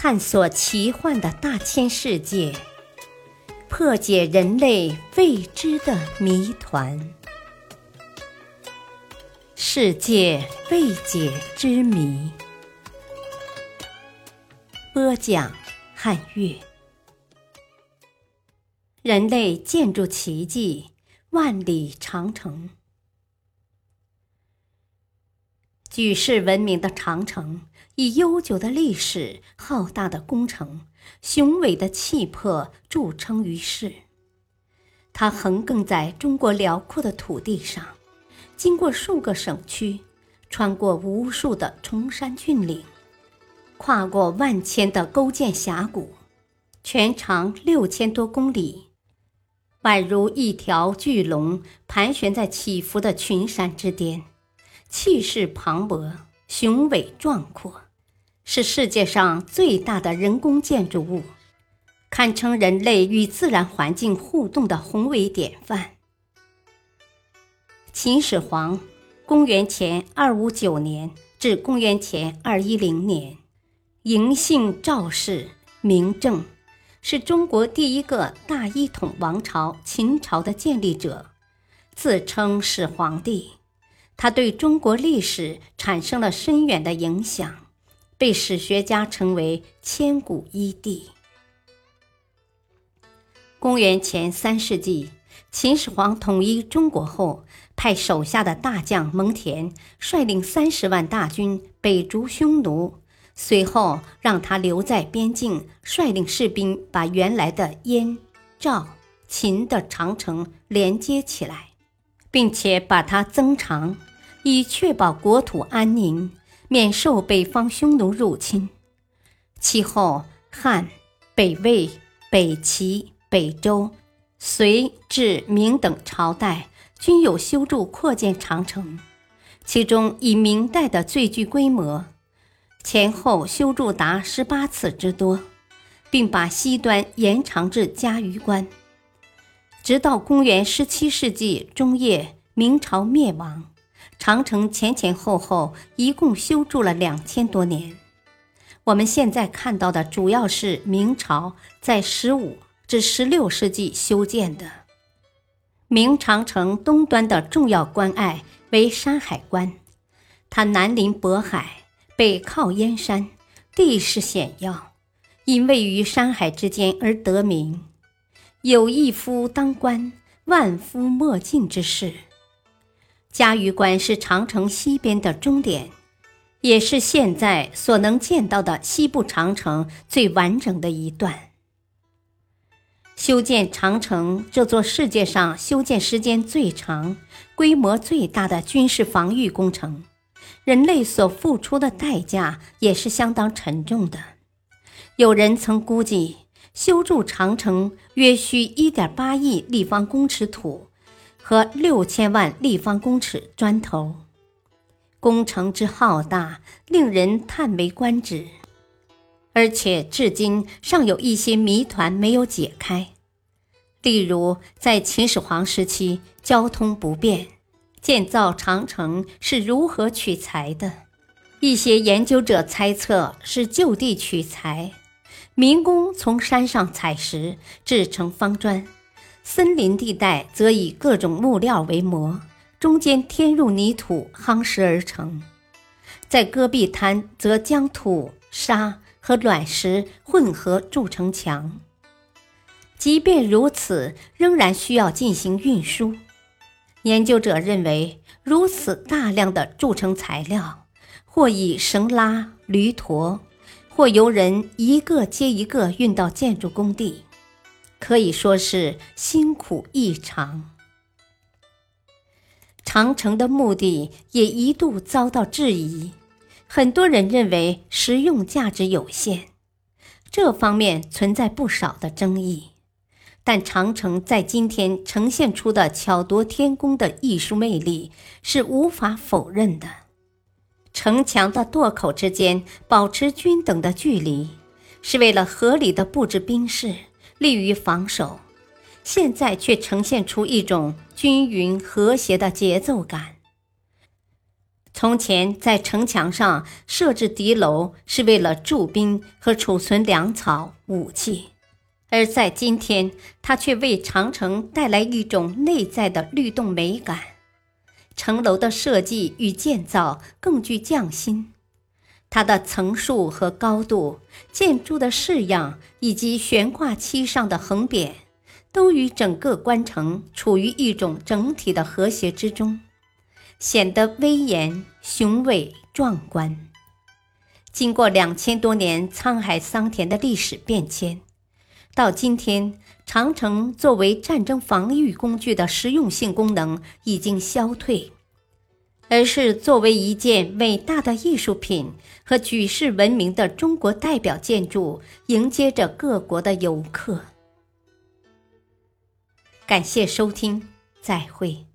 [0.00, 2.54] 探索奇幻的大千世界，
[3.68, 7.12] 破解人类未知的谜团。
[9.56, 12.30] 世界未解之谜。
[14.94, 15.52] 播讲：
[15.96, 16.60] 汉乐。
[19.02, 20.90] 人类建筑奇迹——
[21.30, 22.70] 万里长城。
[25.90, 27.62] 举世闻名的长城，
[28.00, 30.82] 以悠久的历史、浩大的工程、
[31.20, 33.92] 雄伟的气魄著称于世。
[35.12, 37.84] 它横亘在中国辽阔的土地上，
[38.56, 39.98] 经过数个省区，
[40.48, 42.84] 穿过无数的崇山峻岭，
[43.78, 46.12] 跨过万千的沟涧峡谷，
[46.84, 48.90] 全长六千多公里，
[49.82, 54.22] 宛如一条巨龙盘旋在起伏的群山之巅。
[54.88, 56.12] 气势磅礴，
[56.46, 57.82] 雄伟壮阔，
[58.50, 61.22] 是世界上最大的人工建筑物，
[62.08, 65.96] 堪称人类与自然环境互动的宏伟典范。
[67.92, 68.80] 秦始皇，
[69.26, 73.36] 公元前二五九年至公元前二一零年，
[74.04, 75.50] 嬴姓赵氏，
[75.82, 76.42] 名政，
[77.02, 81.26] 是中国第一个大一统王朝秦朝的建立者，
[81.94, 83.50] 自称始皇帝。
[84.16, 87.67] 他对中国历史产生了深远的影响，
[88.18, 91.10] 被史学家称为“千古一帝”。
[93.60, 95.10] 公元前三世纪，
[95.52, 97.44] 秦始皇统一中国后，
[97.76, 102.98] 派手下的大将蒙恬率领三十万大军北逐匈奴，
[103.36, 108.18] 随后让他留在边境，率领士兵把原来的燕、
[108.58, 108.88] 赵、
[109.28, 111.68] 秦的长城连接起来，
[112.32, 113.96] 并且把它增长。
[114.44, 116.30] 以确保国土安宁，
[116.68, 118.68] 免受北方匈奴入侵。
[119.58, 120.88] 其后，汉、
[121.34, 121.90] 北魏、
[122.30, 123.90] 北齐、北周、
[124.38, 126.68] 隋至明等朝代
[126.98, 128.98] 均有修筑扩建长城，
[129.64, 132.04] 其中以明代的最具规模，
[132.84, 135.40] 前后修筑达十八次之多，
[136.10, 138.66] 并把西端延长至嘉峪关。
[139.82, 143.70] 直到公元十七世纪中叶，明朝灭亡。
[144.18, 147.96] 长城前前后后一共修筑了两千多年。
[148.84, 154.70] 我们现在看到的主要是明朝在十五至十六世纪修建的。
[155.88, 159.74] 明长城东端的重要关隘为山海关，
[160.50, 161.84] 它南临渤海，
[162.16, 163.28] 北靠燕山，
[163.74, 164.92] 地势险要，
[165.44, 167.84] 因位于山海之间而得名。
[168.62, 170.12] 有一夫当关，
[170.46, 172.12] 万夫莫进之势。
[173.38, 175.90] 嘉峪关是长城西边的终点，
[176.60, 181.50] 也是现在所能见到的西部长城最完整的一段。
[183.14, 187.16] 修建长城这座世界上修建时间最长、
[187.54, 190.02] 规模最大的军事防御工程，
[190.64, 194.18] 人类所付出的代价也是相当沉重的。
[195.14, 196.38] 有人曾估计，
[196.74, 200.87] 修筑长城约需1.8亿立方公尺土。
[201.48, 204.16] 和六千万立方公尺砖头，
[205.18, 208.46] 工程之浩大，令人叹为观止。
[209.54, 213.14] 而且至今尚有一些谜团没有解开，
[214.02, 217.46] 例如在秦始皇时期交通不便，
[218.02, 220.92] 建造长城是如何取材的？
[221.60, 224.92] 一些研究者猜测是就地取材，
[225.54, 228.86] 民工从山上采石制成方砖。
[229.50, 232.38] 森林地带则以各种木料为模，
[232.78, 235.40] 中间填入泥土夯实而成；
[236.28, 241.80] 在戈壁滩则将土、沙和卵石混合筑成墙。
[242.98, 246.14] 即便如此，仍然需要进行运输。
[247.04, 250.84] 研究者认为，如此大量的筑成材料，
[251.24, 253.40] 或以绳拉、驴驮，
[253.88, 257.24] 或由人一个接一个运到建筑工地。
[257.98, 260.70] 可以说是辛苦异常。
[262.84, 266.12] 长城的目的也一度遭到质疑，
[266.66, 269.48] 很多人认为实用价值有限，
[270.30, 272.70] 这方面存在不少的争议。
[273.44, 278.12] 但长城在今天呈现出的巧夺天工的艺术魅力
[278.42, 279.88] 是无法否认的。
[280.92, 284.48] 城墙的垛口之间保持均等的距离，
[285.00, 286.94] 是为了合理的布置兵士。
[287.38, 288.40] 利于防守，
[289.02, 293.36] 现在却呈现出一种均匀和谐的节奏感。
[294.92, 301.50] 从前在城墙上设置敌楼是为了驻兵和储存粮草、武器，
[302.10, 307.20] 而在今天，它却为长城带来一种内在的律动美感。
[308.16, 311.52] 城楼的设计与建造更具匠心，
[312.30, 314.20] 它的层数和高度、
[314.52, 318.12] 建筑的式样以及悬挂漆上的横匾，
[318.70, 322.80] 都与整个关城处于一种整体的和谐之中，
[323.58, 326.68] 显得威严、雄伟、壮观。
[327.72, 331.20] 经过两千多年沧海桑田的历史变迁，
[331.94, 338.12] 到今天，长城作为战争防御工具的实用性功能已经消退。
[339.08, 341.92] 而是作为一件伟大的艺术品
[342.24, 347.20] 和举世闻名的中国代表建筑，迎接着各国的游客。
[349.66, 350.68] 感谢收听，
[351.00, 351.67] 再会。